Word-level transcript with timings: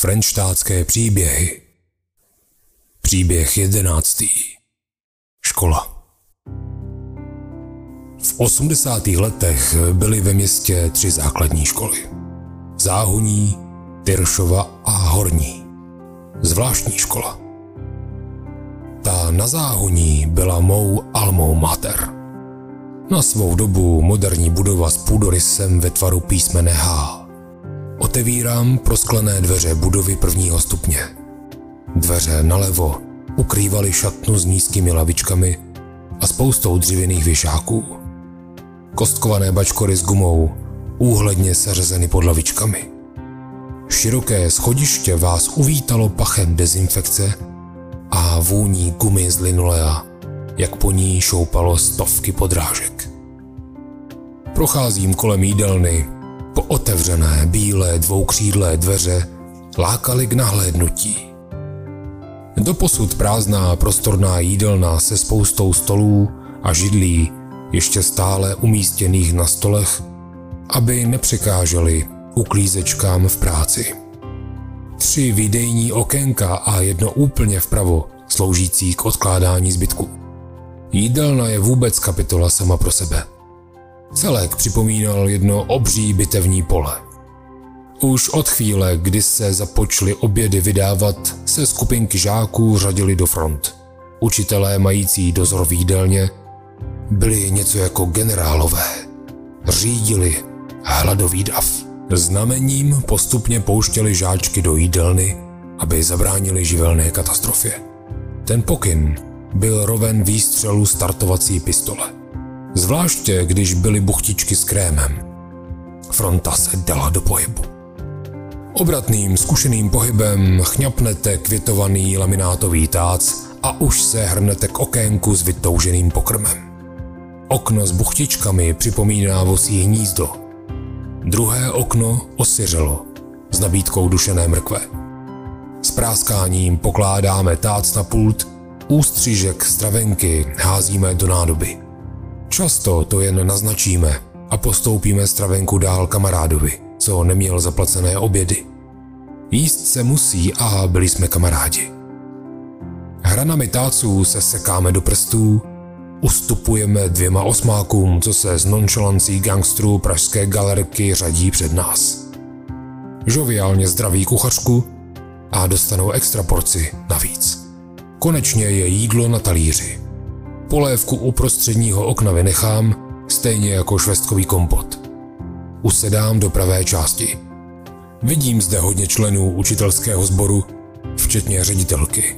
Frenštátské 0.00 0.84
příběhy. 0.84 1.60
Příběh 3.02 3.58
jedenáctý. 3.58 4.28
Škola. 5.46 6.04
V 8.22 8.40
80. 8.40 9.06
letech 9.06 9.76
byly 9.92 10.20
ve 10.20 10.34
městě 10.34 10.90
tři 10.90 11.10
základní 11.10 11.66
školy. 11.66 12.10
Záhoní, 12.80 13.56
Tyršova 14.04 14.80
a 14.84 14.90
Horní. 14.90 15.64
Zvláštní 16.40 16.98
škola. 16.98 17.38
Ta 19.02 19.30
na 19.30 19.46
Záhoní 19.46 20.26
byla 20.26 20.60
mou 20.60 21.02
almou 21.14 21.54
mater. 21.54 22.08
Na 23.10 23.22
svou 23.22 23.54
dobu 23.54 24.02
moderní 24.02 24.50
budova 24.50 24.90
s 24.90 24.96
půdorysem 24.98 25.80
ve 25.80 25.90
tvaru 25.90 26.20
písmene 26.20 26.72
H 26.72 27.27
Otevírám 27.98 28.78
prosklené 28.78 29.40
dveře 29.40 29.74
budovy 29.74 30.16
prvního 30.16 30.60
stupně. 30.60 30.98
Dveře 31.96 32.42
nalevo 32.42 32.96
ukrývaly 33.36 33.92
šatnu 33.92 34.38
s 34.38 34.44
nízkými 34.44 34.92
lavičkami 34.92 35.58
a 36.20 36.26
spoustou 36.26 36.78
dřevěných 36.78 37.24
věšáků. 37.24 37.84
Kostkované 38.94 39.52
bačkory 39.52 39.96
s 39.96 40.02
gumou, 40.02 40.50
úhledně 40.98 41.54
seřezeny 41.54 42.08
pod 42.08 42.24
lavičkami. 42.24 42.90
Široké 43.88 44.50
schodiště 44.50 45.16
vás 45.16 45.48
uvítalo 45.48 46.08
pachem 46.08 46.56
dezinfekce 46.56 47.34
a 48.10 48.40
vůní 48.40 48.90
gumy 48.90 49.30
z 49.30 49.40
linolea, 49.40 50.06
jak 50.56 50.76
po 50.76 50.90
ní 50.90 51.20
šoupalo 51.20 51.76
stovky 51.76 52.32
podrážek. 52.32 53.10
Procházím 54.54 55.14
kolem 55.14 55.44
jídelny, 55.44 56.17
po 56.58 56.64
otevřené 56.64 57.46
bílé 57.46 57.98
dvoukřídlé 57.98 58.76
dveře 58.76 59.28
lákaly 59.78 60.26
k 60.26 60.32
nahlédnutí. 60.32 61.18
Doposud 62.56 63.14
prázdná 63.14 63.76
prostorná 63.76 64.38
jídelna 64.38 65.00
se 65.00 65.16
spoustou 65.16 65.72
stolů 65.72 66.28
a 66.62 66.72
židlí 66.72 67.32
ještě 67.72 68.02
stále 68.02 68.54
umístěných 68.54 69.32
na 69.32 69.46
stolech, 69.46 70.02
aby 70.70 71.04
nepřekážely 71.06 72.08
uklízečkám 72.34 73.28
v 73.28 73.36
práci. 73.36 73.94
Tři 74.98 75.32
výdejní 75.32 75.92
okénka 75.92 76.54
a 76.56 76.80
jedno 76.80 77.10
úplně 77.10 77.60
vpravo, 77.60 78.08
sloužící 78.28 78.94
k 78.94 79.04
odkládání 79.04 79.72
zbytku. 79.72 80.08
Jídelna 80.92 81.48
je 81.48 81.58
vůbec 81.58 81.98
kapitola 81.98 82.50
sama 82.50 82.76
pro 82.76 82.90
sebe– 82.90 83.22
Celek 84.14 84.56
připomínal 84.56 85.28
jedno 85.28 85.64
obří 85.64 86.12
bitevní 86.12 86.62
pole. 86.62 86.92
Už 88.00 88.28
od 88.28 88.48
chvíle, 88.48 88.96
kdy 88.96 89.22
se 89.22 89.52
započly 89.52 90.14
obědy 90.14 90.60
vydávat, 90.60 91.36
se 91.46 91.66
skupinky 91.66 92.18
žáků 92.18 92.78
řadili 92.78 93.16
do 93.16 93.26
front. 93.26 93.76
Učitelé 94.20 94.78
mající 94.78 95.32
dozor 95.32 95.66
v 95.66 95.72
jídelně 95.72 96.30
byli 97.10 97.50
něco 97.50 97.78
jako 97.78 98.04
generálové. 98.04 98.84
Řídili 99.68 100.36
hladový 100.84 101.44
dav. 101.44 101.70
Znamením 102.10 103.02
postupně 103.06 103.60
pouštěli 103.60 104.14
žáčky 104.14 104.62
do 104.62 104.76
jídelny, 104.76 105.36
aby 105.78 106.02
zabránili 106.02 106.64
živelné 106.64 107.10
katastrofě. 107.10 107.72
Ten 108.44 108.62
pokyn 108.62 109.16
byl 109.54 109.86
roven 109.86 110.22
výstřelu 110.22 110.86
startovací 110.86 111.60
pistole 111.60 112.17
zvláště 112.74 113.44
když 113.44 113.74
byly 113.74 114.00
buchtičky 114.00 114.56
s 114.56 114.64
krémem. 114.64 115.18
Fronta 116.10 116.50
se 116.50 116.76
dala 116.76 117.10
do 117.10 117.20
pohybu. 117.20 117.62
Obratným 118.72 119.36
zkušeným 119.36 119.90
pohybem 119.90 120.60
chňapnete 120.62 121.38
květovaný 121.38 122.18
laminátový 122.18 122.88
tác 122.88 123.20
a 123.62 123.80
už 123.80 124.02
se 124.02 124.24
hrnete 124.24 124.68
k 124.68 124.78
okénku 124.78 125.36
s 125.36 125.42
vytouženým 125.42 126.10
pokrmem. 126.10 126.68
Okno 127.48 127.86
s 127.86 127.90
buchtičkami 127.90 128.74
připomíná 128.74 129.44
vosí 129.44 129.82
hnízdo. 129.82 130.32
Druhé 131.24 131.72
okno 131.72 132.20
osiřelo 132.36 133.02
s 133.50 133.60
nabídkou 133.60 134.08
dušené 134.08 134.48
mrkve. 134.48 134.80
S 135.82 135.90
práskáním 135.90 136.78
pokládáme 136.78 137.56
tác 137.56 137.96
na 137.96 138.04
pult, 138.04 138.48
ústřižek 138.88 139.64
stravenky 139.64 140.46
házíme 140.56 141.14
do 141.14 141.26
nádoby. 141.26 141.87
Často 142.48 143.04
to 143.04 143.20
jen 143.20 143.46
naznačíme 143.46 144.20
a 144.50 144.56
postoupíme 144.56 145.26
stravenku 145.26 145.78
dál 145.78 146.06
kamarádovi, 146.06 146.72
co 146.98 147.24
neměl 147.24 147.60
zaplacené 147.60 148.18
obědy. 148.18 148.64
Jíst 149.50 149.86
se 149.86 150.02
musí 150.02 150.54
a 150.54 150.86
byli 150.86 151.08
jsme 151.08 151.28
kamarádi. 151.28 151.90
Hranami 153.22 153.68
táců 153.68 154.24
se 154.24 154.40
sekáme 154.40 154.92
do 154.92 155.00
prstů, 155.00 155.62
ustupujeme 156.20 157.08
dvěma 157.08 157.42
osmákům, 157.42 158.20
co 158.22 158.34
se 158.34 158.58
z 158.58 158.64
nonchalancí 158.64 159.40
gangstrů 159.40 159.98
pražské 159.98 160.46
galerky 160.46 161.14
řadí 161.14 161.50
před 161.50 161.72
nás. 161.72 162.28
Žoviálně 163.26 163.88
zdraví 163.88 164.24
kuchařku 164.24 164.84
a 165.52 165.66
dostanou 165.66 166.10
extra 166.10 166.42
porci 166.42 166.92
navíc. 167.10 167.68
Konečně 168.18 168.64
je 168.64 168.86
jídlo 168.86 169.28
na 169.28 169.38
talíři. 169.38 170.07
Polévku 170.68 171.16
u 171.16 171.32
prostředního 171.32 172.06
okna 172.06 172.32
vynechám, 172.32 172.94
stejně 173.28 173.74
jako 173.74 173.98
švestkový 173.98 174.44
kompot. 174.44 175.00
Usedám 175.82 176.40
do 176.40 176.50
pravé 176.50 176.84
části. 176.84 177.38
Vidím 178.22 178.62
zde 178.62 178.78
hodně 178.78 179.06
členů 179.06 179.50
učitelského 179.50 180.26
sboru, 180.26 180.64
včetně 181.16 181.64
ředitelky. 181.64 182.36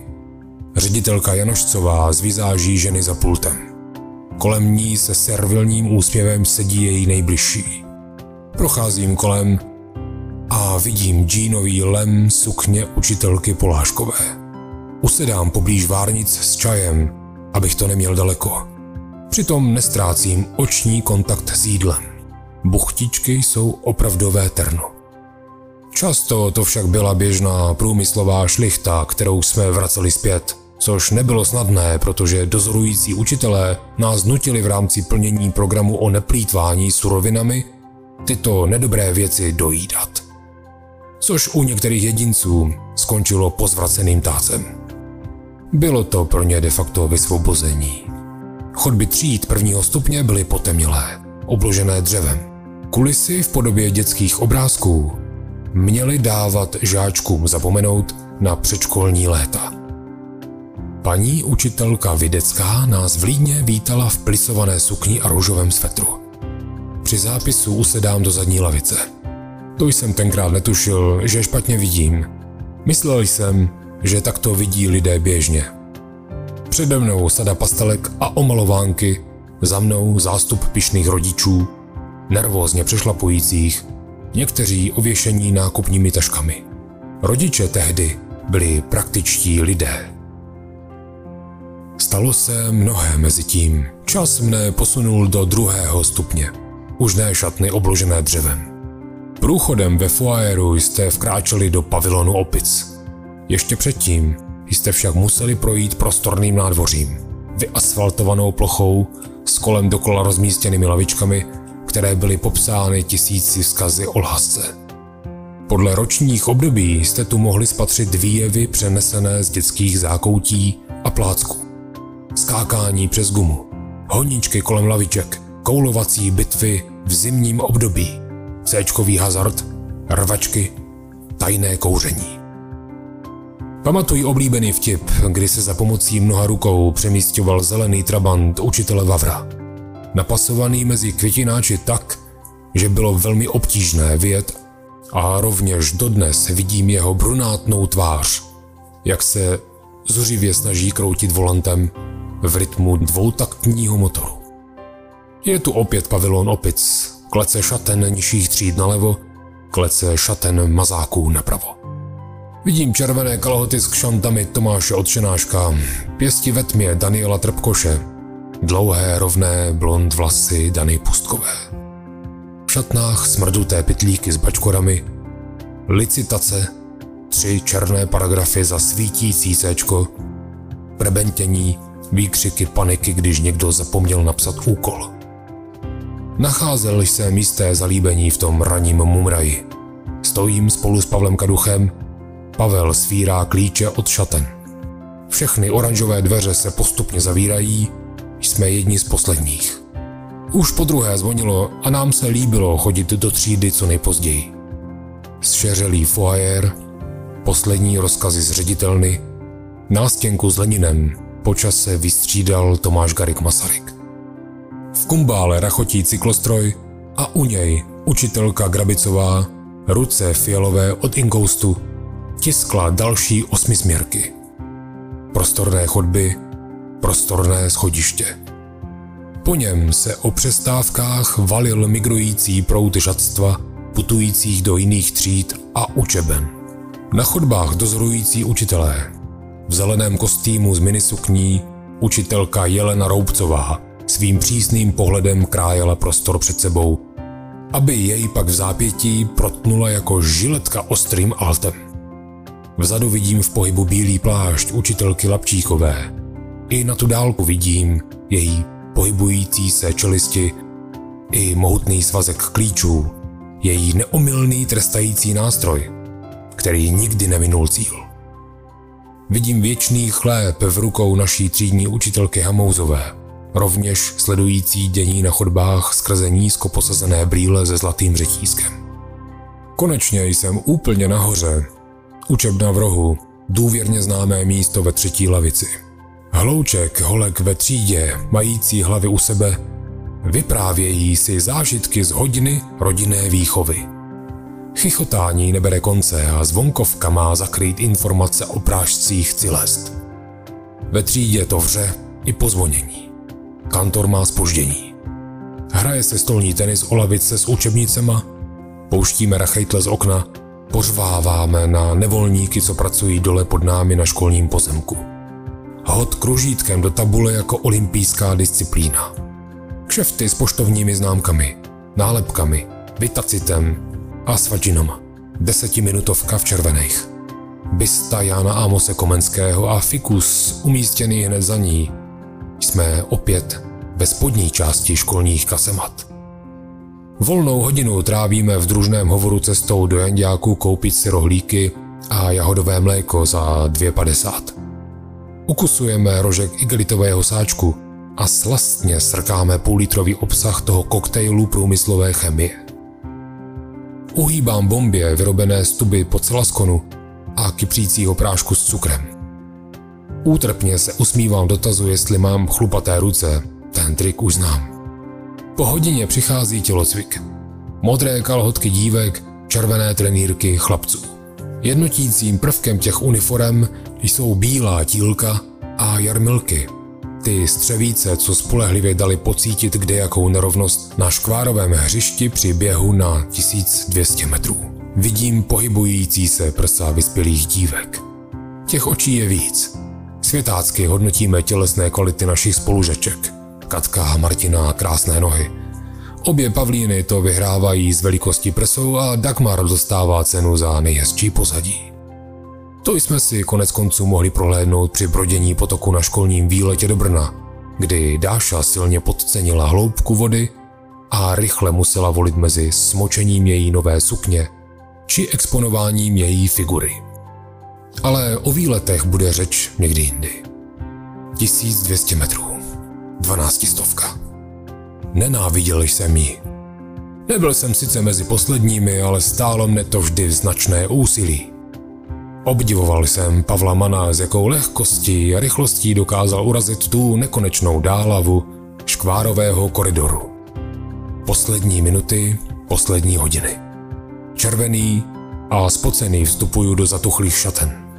Ředitelka 0.76 1.34
Janošcová 1.34 2.12
z 2.12 2.20
vizáží 2.20 2.78
ženy 2.78 3.02
za 3.02 3.14
pultem. 3.14 3.56
Kolem 4.38 4.74
ní 4.74 4.96
se 4.96 5.14
servilním 5.14 5.96
úsměvem 5.96 6.44
sedí 6.44 6.82
její 6.82 7.06
nejbližší. 7.06 7.84
Procházím 8.56 9.16
kolem 9.16 9.58
a 10.50 10.78
vidím 10.78 11.26
džínový 11.26 11.84
lem 11.84 12.30
sukně 12.30 12.86
učitelky 12.86 13.54
Poláškové. 13.54 14.18
Usedám 15.00 15.50
poblíž 15.50 15.86
várnic 15.86 16.38
s 16.38 16.56
čajem 16.56 17.19
abych 17.54 17.74
to 17.74 17.86
neměl 17.86 18.14
daleko. 18.14 18.68
Přitom 19.30 19.74
nestrácím 19.74 20.46
oční 20.56 21.02
kontakt 21.02 21.56
s 21.56 21.66
jídlem. 21.66 22.02
Buchtičky 22.64 23.32
jsou 23.32 23.70
opravdové 23.70 24.50
terno. 24.50 24.90
Často 25.94 26.50
to 26.50 26.64
však 26.64 26.86
byla 26.86 27.14
běžná 27.14 27.74
průmyslová 27.74 28.48
šlichta, 28.48 29.04
kterou 29.04 29.42
jsme 29.42 29.70
vraceli 29.70 30.10
zpět, 30.10 30.56
což 30.78 31.10
nebylo 31.10 31.44
snadné, 31.44 31.98
protože 31.98 32.46
dozorující 32.46 33.14
učitelé 33.14 33.78
nás 33.98 34.24
nutili 34.24 34.62
v 34.62 34.66
rámci 34.66 35.02
plnění 35.02 35.52
programu 35.52 35.96
o 35.96 36.10
neplýtvání 36.10 36.90
surovinami 36.90 37.64
tyto 38.24 38.66
nedobré 38.66 39.12
věci 39.12 39.52
dojídat. 39.52 40.10
Což 41.18 41.48
u 41.54 41.62
některých 41.62 42.02
jedinců 42.02 42.74
skončilo 42.96 43.50
pozvraceným 43.50 44.20
tácem. 44.20 44.89
Bylo 45.72 46.04
to 46.04 46.24
pro 46.24 46.42
ně 46.42 46.60
de 46.60 46.70
facto 46.70 47.08
vysvobození. 47.08 48.02
Chodby 48.72 49.06
tříd 49.06 49.46
prvního 49.46 49.82
stupně 49.82 50.22
byly 50.22 50.44
potemnělé, 50.44 51.20
obložené 51.46 52.02
dřevem. 52.02 52.38
Kulisy 52.90 53.42
v 53.42 53.48
podobě 53.48 53.90
dětských 53.90 54.42
obrázků 54.42 55.12
měly 55.74 56.18
dávat 56.18 56.76
žáčkům 56.82 57.48
zapomenout 57.48 58.16
na 58.40 58.56
předškolní 58.56 59.28
léta. 59.28 59.72
Paní 61.02 61.44
učitelka 61.44 62.14
Videcká 62.14 62.86
nás 62.86 63.16
v 63.16 63.24
Lídně 63.24 63.62
vítala 63.62 64.08
v 64.08 64.18
plisované 64.18 64.80
sukni 64.80 65.20
a 65.20 65.28
růžovém 65.28 65.70
svetru. 65.70 66.06
Při 67.02 67.18
zápisu 67.18 67.74
usedám 67.74 68.22
do 68.22 68.30
zadní 68.30 68.60
lavice. 68.60 68.96
To 69.78 69.88
jsem 69.88 70.12
tenkrát 70.12 70.52
netušil, 70.52 71.20
že 71.24 71.42
špatně 71.42 71.78
vidím. 71.78 72.26
Myslel 72.84 73.20
jsem, 73.20 73.79
že 74.02 74.20
tak 74.20 74.38
to 74.38 74.54
vidí 74.54 74.88
lidé 74.88 75.18
běžně. 75.18 75.64
Přede 76.68 76.98
mnou 76.98 77.28
sada 77.28 77.54
pastelek 77.54 78.10
a 78.20 78.36
omalovánky, 78.36 79.24
za 79.62 79.80
mnou 79.80 80.18
zástup 80.18 80.68
pišných 80.68 81.08
rodičů, 81.08 81.68
nervózně 82.30 82.84
přešlapujících, 82.84 83.86
někteří 84.34 84.92
ověšení 84.92 85.52
nákupními 85.52 86.10
taškami. 86.10 86.62
Rodiče 87.22 87.68
tehdy 87.68 88.18
byli 88.48 88.82
praktičtí 88.88 89.62
lidé. 89.62 90.10
Stalo 91.98 92.32
se 92.32 92.72
mnohé 92.72 93.18
mezi 93.18 93.44
tím. 93.44 93.86
Čas 94.04 94.40
mne 94.40 94.72
posunul 94.72 95.26
do 95.26 95.44
druhého 95.44 96.04
stupně. 96.04 96.50
Už 96.98 97.14
ne 97.14 97.34
šatny 97.34 97.70
obložené 97.70 98.22
dřevem. 98.22 98.70
Průchodem 99.40 99.98
ve 99.98 100.08
foaéru 100.08 100.76
jste 100.76 101.10
vkráčeli 101.10 101.70
do 101.70 101.82
pavilonu 101.82 102.32
opic. 102.32 102.99
Ještě 103.50 103.76
předtím 103.76 104.36
jste 104.66 104.92
však 104.92 105.14
museli 105.14 105.54
projít 105.54 105.94
prostorným 105.94 106.56
nádvořím, 106.56 107.18
vyasfaltovanou 107.56 108.52
plochou 108.52 109.06
s 109.44 109.58
kolem 109.58 109.88
dokola 109.88 110.22
rozmístěnými 110.22 110.86
lavičkami, 110.86 111.46
které 111.86 112.14
byly 112.14 112.36
popsány 112.36 113.02
tisíci 113.02 113.62
vzkazy 113.62 114.06
o 114.06 114.18
lásce. 114.18 114.78
Podle 115.68 115.94
ročních 115.94 116.48
období 116.48 117.04
jste 117.04 117.24
tu 117.24 117.38
mohli 117.38 117.66
spatřit 117.66 118.14
výjevy 118.14 118.66
přenesené 118.66 119.44
z 119.44 119.50
dětských 119.50 119.98
zákoutí 119.98 120.78
a 121.04 121.10
plácku. 121.10 121.56
Skákání 122.34 123.08
přes 123.08 123.32
gumu, 123.32 123.66
honičky 124.08 124.60
kolem 124.60 124.86
laviček, 124.86 125.42
koulovací 125.62 126.30
bitvy 126.30 126.84
v 127.06 127.14
zimním 127.14 127.60
období, 127.60 128.20
Cčkový 128.64 129.16
hazard, 129.16 129.64
rvačky, 130.10 130.72
tajné 131.38 131.76
kouření. 131.76 132.39
Pamatuji 133.82 134.24
oblíbený 134.24 134.72
vtip, 134.72 135.10
kdy 135.28 135.48
se 135.48 135.62
za 135.62 135.74
pomocí 135.74 136.20
mnoha 136.20 136.46
rukou 136.46 136.90
přemístěval 136.92 137.62
zelený 137.62 138.02
trabant 138.02 138.60
učitele 138.60 139.04
Vavra. 139.04 139.46
Napasovaný 140.14 140.84
mezi 140.84 141.12
květináči 141.12 141.78
tak, 141.78 142.18
že 142.74 142.88
bylo 142.88 143.18
velmi 143.18 143.48
obtížné 143.48 144.16
vyjet 144.16 144.58
a 145.12 145.40
rovněž 145.40 145.92
dodnes 145.92 146.48
vidím 146.48 146.90
jeho 146.90 147.14
brunátnou 147.14 147.86
tvář, 147.86 148.42
jak 149.04 149.22
se 149.22 149.60
zuřivě 150.08 150.54
snaží 150.54 150.92
kroutit 150.92 151.32
volantem 151.32 151.90
v 152.42 152.56
rytmu 152.56 152.96
dvoutaktního 152.96 153.98
motoru. 153.98 154.32
Je 155.44 155.58
tu 155.58 155.72
opět 155.72 156.08
pavilon 156.08 156.48
opic, 156.48 157.10
klece 157.30 157.62
šaten 157.62 158.14
nižších 158.14 158.48
tříd 158.48 158.76
nalevo, 158.76 159.16
klece 159.70 160.18
šaten 160.18 160.74
mazáků 160.74 161.30
napravo. 161.30 161.89
Vidím 162.64 162.94
červené 162.94 163.36
kalhoty 163.36 163.80
s 163.80 163.86
kšantami 163.86 164.44
Tomáše 164.44 164.94
Odšenáška, 164.94 165.74
pěsti 166.16 166.52
ve 166.52 166.62
tmě 166.62 166.94
Daniela 166.94 167.38
Trpkoše, 167.38 168.00
dlouhé 168.62 169.18
rovné 169.18 169.72
blond 169.72 170.14
vlasy 170.14 170.70
Dany 170.70 170.98
Pustkové. 170.98 171.52
V 172.66 172.72
šatnách 172.72 173.26
smrduté 173.26 173.82
pitlíky 173.82 174.32
s 174.32 174.36
bačkorami, 174.36 175.04
licitace, 175.88 176.66
tři 177.28 177.60
černé 177.60 178.06
paragrafy 178.06 178.64
za 178.64 178.78
svítící 178.78 179.56
céčko, 179.56 180.08
prebentění, 180.98 181.78
výkřiky 182.12 182.66
paniky, 182.66 183.12
když 183.12 183.40
někdo 183.40 183.72
zapomněl 183.72 184.24
napsat 184.24 184.54
úkol. 184.66 185.10
Nacházel 186.38 187.00
jsem 187.00 187.34
místé 187.34 187.74
zalíbení 187.74 188.30
v 188.30 188.38
tom 188.38 188.62
raním 188.62 188.96
mumraji. 188.96 189.68
Stojím 190.22 190.70
spolu 190.70 191.00
s 191.00 191.06
Pavlem 191.06 191.36
Kaduchem, 191.36 191.90
Pavel 192.60 192.94
svírá 192.94 193.44
klíče 193.44 193.88
od 193.88 194.08
šaten. 194.08 194.46
Všechny 195.28 195.70
oranžové 195.70 196.22
dveře 196.22 196.54
se 196.54 196.70
postupně 196.70 197.20
zavírají, 197.20 197.88
jsme 198.40 198.70
jedni 198.70 198.98
z 198.98 199.04
posledních. 199.04 199.82
Už 200.52 200.72
po 200.72 200.84
druhé 200.84 201.18
zvonilo 201.18 201.70
a 201.82 201.90
nám 201.90 202.12
se 202.12 202.26
líbilo 202.26 202.78
chodit 202.78 203.10
do 203.10 203.30
třídy 203.30 203.72
co 203.72 203.86
nejpozději. 203.86 204.52
Zšeřelý 205.40 206.04
foajer, 206.04 206.72
poslední 207.44 207.98
rozkazy 207.98 208.42
z 208.42 208.50
ředitelny, 208.50 209.20
nástěnku 209.90 210.50
s 210.50 210.58
Leninem, 210.58 211.12
počase 211.42 211.96
vystřídal 211.96 212.76
Tomáš 212.76 213.14
Garik 213.14 213.40
Masaryk. 213.40 213.94
V 214.94 215.06
kumbále 215.06 215.60
rachotí 215.60 216.04
cyklostroj 216.04 216.74
a 217.16 217.34
u 217.34 217.44
něj 217.44 217.84
učitelka 218.04 218.68
Grabicová, 218.68 219.46
ruce 219.88 220.34
fialové 220.34 220.92
od 220.92 221.18
inkoustu, 221.18 221.76
tiskla 222.40 222.90
další 222.90 223.44
osmisměrky. 223.44 224.32
Prostorné 225.32 225.86
chodby, 225.86 226.36
prostorné 227.00 227.70
schodiště. 227.70 228.24
Po 229.44 229.54
něm 229.54 229.92
se 229.92 230.16
o 230.16 230.30
přestávkách 230.30 231.38
valil 231.38 231.88
migrující 231.88 232.62
prout 232.62 232.96
žadstva, 232.96 233.60
putujících 233.94 234.62
do 234.62 234.76
jiných 234.76 235.12
tříd 235.12 235.60
a 235.74 235.96
učeben. 235.96 236.48
Na 237.14 237.24
chodbách 237.24 237.74
dozorující 237.74 238.44
učitelé. 238.44 239.12
V 239.68 239.74
zeleném 239.74 240.16
kostýmu 240.16 240.74
z 240.74 240.78
minisukní 240.78 241.62
učitelka 242.00 242.66
Jelena 242.66 243.08
Roubcová 243.08 243.80
svým 244.06 244.38
přísným 244.38 244.92
pohledem 244.92 245.46
krájela 245.46 245.96
prostor 245.96 246.38
před 246.38 246.60
sebou, 246.60 246.98
aby 247.72 247.94
jej 247.94 248.28
pak 248.28 248.46
v 248.46 248.54
zápětí 248.54 249.24
protnula 249.24 249.90
jako 249.90 250.22
žiletka 250.22 250.82
ostrým 250.82 251.34
altem. 251.36 251.89
Vzadu 252.80 253.10
vidím 253.10 253.42
v 253.42 253.50
pohybu 253.50 253.84
bílý 253.84 254.18
plášť 254.18 254.72
učitelky 254.72 255.28
Lapčíkové. 255.28 256.12
I 256.68 256.84
na 256.84 256.94
tu 256.94 257.06
dálku 257.06 257.44
vidím 257.44 258.00
její 258.30 258.64
pohybující 258.94 259.70
se 259.70 259.92
čelisti 259.92 260.54
i 261.32 261.54
mohutný 261.54 262.02
svazek 262.02 262.36
klíčů, 262.36 263.06
její 263.62 263.92
neomylný 263.94 264.66
trestající 264.66 265.34
nástroj, 265.34 265.90
který 266.54 266.90
nikdy 266.90 267.28
neminul 267.28 267.68
cíl. 267.68 267.94
Vidím 269.30 269.62
věčný 269.62 270.10
chléb 270.10 270.62
v 270.62 270.78
rukou 270.78 271.16
naší 271.16 271.48
třídní 271.48 271.86
učitelky 271.86 272.40
Hamouzové, 272.40 273.12
rovněž 273.54 273.98
sledující 273.98 274.88
dění 274.88 275.22
na 275.22 275.30
chodbách 275.30 275.94
skrze 275.94 276.30
nízko 276.30 276.68
posazené 276.68 277.26
brýle 277.26 277.66
se 277.66 277.76
zlatým 277.76 278.16
řetízkem. 278.16 278.72
Konečně 279.76 280.26
jsem 280.26 280.60
úplně 280.64 281.08
nahoře. 281.08 281.79
Učebna 282.30 282.70
v 282.70 282.78
rohu, 282.78 283.18
důvěrně 283.48 284.02
známé 284.02 284.44
místo 284.44 284.82
ve 284.82 284.92
třetí 284.92 285.28
lavici. 285.28 285.66
Hlouček, 286.32 287.00
holek 287.00 287.40
ve 287.40 287.54
třídě, 287.54 288.16
mající 288.30 288.82
hlavy 288.82 289.08
u 289.08 289.18
sebe, 289.18 289.56
vyprávějí 290.24 291.16
si 291.16 291.40
zážitky 291.40 292.04
z 292.04 292.10
hodiny 292.10 292.62
rodinné 292.80 293.28
výchovy. 293.28 293.86
Chichotání 294.78 295.52
nebere 295.52 295.80
konce 295.80 296.26
a 296.26 296.44
zvonkovka 296.44 297.10
má 297.10 297.34
zakrýt 297.34 297.80
informace 297.80 298.46
o 298.46 298.60
prážcích 298.60 299.34
Cilest. 299.34 299.92
Ve 300.82 301.02
třídě 301.02 301.46
to 301.46 301.58
vře 301.58 301.94
i 302.24 302.32
pozvonění. 302.32 303.10
Kantor 303.68 304.06
má 304.06 304.24
spoždění. 304.24 304.94
Hraje 305.72 306.02
se 306.02 306.18
stolní 306.18 306.54
tenis 306.54 306.82
o 306.82 306.94
lavice 306.96 307.38
s 307.38 307.48
učebnicema, 307.48 308.22
pouštíme 308.88 309.38
rachejtle 309.38 309.82
z 309.82 309.86
okna, 309.86 310.26
pořváváme 310.70 311.66
na 311.66 311.94
nevolníky, 311.94 312.62
co 312.62 312.74
pracují 312.74 313.20
dole 313.20 313.44
pod 313.44 313.64
námi 313.64 313.96
na 313.96 314.04
školním 314.04 314.48
pozemku. 314.48 314.96
Hod 315.84 316.14
kružítkem 316.14 316.80
do 316.80 316.90
tabule 316.90 317.32
jako 317.32 317.56
olympijská 317.58 318.34
disciplína. 318.34 319.12
Kšefty 319.86 320.28
s 320.28 320.34
poštovními 320.34 320.94
známkami, 320.94 321.56
nálepkami, 321.96 322.66
vitacitem 322.98 323.76
a 324.26 324.36
svačinoma. 324.36 325.00
Desetiminutovka 325.40 326.38
v 326.38 326.44
červených. 326.44 327.08
Bysta 327.72 328.22
Jana 328.22 328.52
Amose 328.52 328.94
Komenského 328.94 329.70
a 329.70 329.80
fikus 329.80 330.60
umístěný 330.62 331.22
hned 331.22 331.42
za 331.42 331.56
ní 331.56 331.90
jsme 332.60 333.02
opět 333.02 333.62
ve 333.96 334.06
spodní 334.06 334.50
části 334.50 334.96
školních 334.96 335.46
kasemat. 335.46 336.06
Volnou 337.20 337.60
hodinu 337.60 338.02
trávíme 338.02 338.58
v 338.58 338.66
družném 338.66 339.08
hovoru 339.08 339.40
cestou 339.40 339.86
do 339.86 339.98
Jandiáku 339.98 340.54
koupit 340.54 340.90
si 340.90 341.10
rohlíky 341.10 341.72
a 342.10 342.30
jahodové 342.30 342.80
mléko 342.80 343.26
za 343.26 343.68
2,50. 343.68 344.42
Ukusujeme 345.46 346.22
rožek 346.22 346.62
igelitového 346.62 347.22
sáčku 347.22 347.76
a 348.16 348.26
slastně 348.26 349.00
srkáme 349.00 349.58
půllitrový 349.58 350.14
obsah 350.14 350.60
toho 350.62 350.82
koktejlu 350.82 351.46
průmyslové 351.46 352.12
chemie. 352.12 352.50
Uhýbám 354.14 354.66
bombě 354.66 355.16
vyrobené 355.16 355.64
z 355.64 355.72
tuby 355.72 356.04
po 356.04 356.18
celaskonu 356.18 356.82
a 357.36 357.50
kypřícího 357.50 358.14
prášku 358.14 358.54
s 358.54 358.64
cukrem. 358.64 359.06
Útrpně 360.24 360.78
se 360.78 360.92
usmívám 360.92 361.48
dotazu, 361.48 361.88
jestli 361.88 362.18
mám 362.18 362.46
chlupaté 362.46 363.00
ruce. 363.00 363.42
Ten 363.72 363.94
trik 363.94 364.22
už 364.22 364.34
znám. 364.34 364.69
Po 365.60 365.66
hodině 365.66 366.06
přichází 366.06 366.62
tělocvik. 366.62 367.22
Modré 367.82 368.22
kalhotky 368.22 368.70
dívek, 368.70 369.22
červené 369.48 369.94
trenýrky 369.94 370.58
chlapců. 370.58 371.02
Jednotícím 371.62 372.38
prvkem 372.38 372.78
těch 372.78 373.02
uniform 373.02 373.68
jsou 374.02 374.34
bílá 374.34 374.84
tílka 374.84 375.40
a 375.78 375.98
jarmilky. 375.98 376.68
Ty 377.24 377.48
střevíce, 377.48 378.16
co 378.16 378.34
spolehlivě 378.34 378.94
dali 378.94 379.16
pocítit 379.16 379.76
kde 379.76 379.94
jakou 379.94 380.28
nerovnost 380.28 380.98
na 380.98 381.10
škvárovém 381.10 381.72
hřišti 381.72 382.28
při 382.28 382.52
běhu 382.52 382.92
na 382.92 383.26
1200 383.30 384.26
metrů. 384.26 384.56
Vidím 384.96 385.42
pohybující 385.42 386.28
se 386.28 386.52
prsa 386.52 386.90
vyspělých 386.90 387.46
dívek. 387.46 388.02
Těch 388.66 388.86
očí 388.86 389.16
je 389.16 389.28
víc. 389.28 389.78
Světácky 390.22 390.86
hodnotíme 390.86 391.42
tělesné 391.42 391.90
kvality 391.90 392.26
našich 392.26 392.54
spolužeček. 392.54 393.39
Katka, 393.70 394.16
Martina, 394.16 394.72
krásné 394.72 395.20
nohy. 395.20 395.50
Obě 396.24 396.50
Pavlíny 396.50 397.02
to 397.02 397.22
vyhrávají 397.22 397.92
z 397.92 398.02
velikosti 398.02 398.52
prsou 398.52 398.96
a 398.96 399.16
Dagmar 399.16 399.64
dostává 399.64 400.24
cenu 400.24 400.56
za 400.56 400.80
nejhezčí 400.80 401.30
pozadí. 401.30 401.92
To 402.82 402.94
jsme 402.94 403.20
si 403.20 403.42
konec 403.42 403.70
konců 403.70 404.06
mohli 404.06 404.30
prohlédnout 404.30 404.92
při 404.92 405.06
brodění 405.06 405.54
potoku 405.54 405.92
na 405.92 406.00
školním 406.00 406.48
výletě 406.48 406.88
do 406.88 406.96
Brna, 406.96 407.34
kdy 407.78 408.18
Dáša 408.18 408.62
silně 408.62 409.00
podcenila 409.00 409.66
hloubku 409.66 410.14
vody 410.14 410.48
a 411.10 411.34
rychle 411.34 411.72
musela 411.72 412.10
volit 412.10 412.36
mezi 412.36 412.72
smočením 412.72 413.46
její 413.46 413.70
nové 413.70 414.00
sukně 414.00 414.48
či 415.06 415.28
exponováním 415.28 416.16
její 416.16 416.48
figury. 416.48 417.02
Ale 418.02 418.38
o 418.38 418.52
výletech 418.52 419.04
bude 419.04 419.32
řeč 419.32 419.70
někdy 419.78 420.00
jindy. 420.00 420.42
1200 421.38 422.16
metrů. 422.16 422.59
12 423.20 423.66
stovka. 423.66 424.18
Nenáviděl 425.14 425.82
jsem 425.82 426.16
ji. 426.16 426.40
Nebyl 427.28 427.54
jsem 427.54 427.74
sice 427.74 428.02
mezi 428.02 428.24
posledními, 428.24 429.02
ale 429.02 429.20
stálo 429.20 429.68
mne 429.68 429.84
to 429.84 430.00
vždy 430.00 430.30
značné 430.30 430.88
úsilí. 430.88 431.46
Obdivoval 432.44 433.06
jsem 433.06 433.42
Pavla 433.42 433.74
Mana, 433.74 434.12
s 434.12 434.20
jakou 434.20 434.46
lehkostí 434.46 435.36
a 435.36 435.40
rychlostí 435.40 435.94
dokázal 435.94 436.46
urazit 436.46 436.88
tu 436.88 437.16
nekonečnou 437.16 437.80
dálavu 437.80 438.44
škvárového 438.86 439.68
koridoru. 439.68 440.30
Poslední 441.26 441.82
minuty, 441.82 442.38
poslední 442.68 443.16
hodiny. 443.16 443.58
Červený 444.34 445.04
a 445.50 445.70
spocený 445.70 446.24
vstupuju 446.24 446.74
do 446.74 446.86
zatuchlých 446.86 447.36
šaten. 447.36 447.89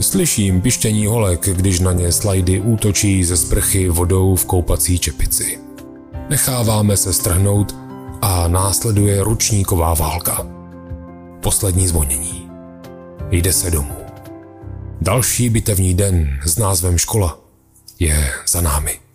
Slyším 0.00 0.60
pištění 0.60 1.06
holek, 1.06 1.48
když 1.48 1.80
na 1.80 1.92
ně 1.92 2.12
slajdy 2.12 2.60
útočí 2.60 3.24
ze 3.24 3.36
sprchy 3.36 3.88
vodou 3.88 4.36
v 4.36 4.44
koupací 4.44 4.98
čepici. 4.98 5.58
Necháváme 6.28 6.96
se 6.96 7.12
strhnout 7.12 7.76
a 8.22 8.48
následuje 8.48 9.24
ručníková 9.24 9.94
válka. 9.94 10.46
Poslední 11.42 11.88
zvonění. 11.88 12.50
Jde 13.30 13.52
se 13.52 13.70
domů. 13.70 13.96
Další 15.00 15.50
bitevní 15.50 15.94
den 15.94 16.40
s 16.44 16.58
názvem 16.58 16.98
škola 16.98 17.38
je 17.98 18.30
za 18.46 18.60
námi. 18.60 19.05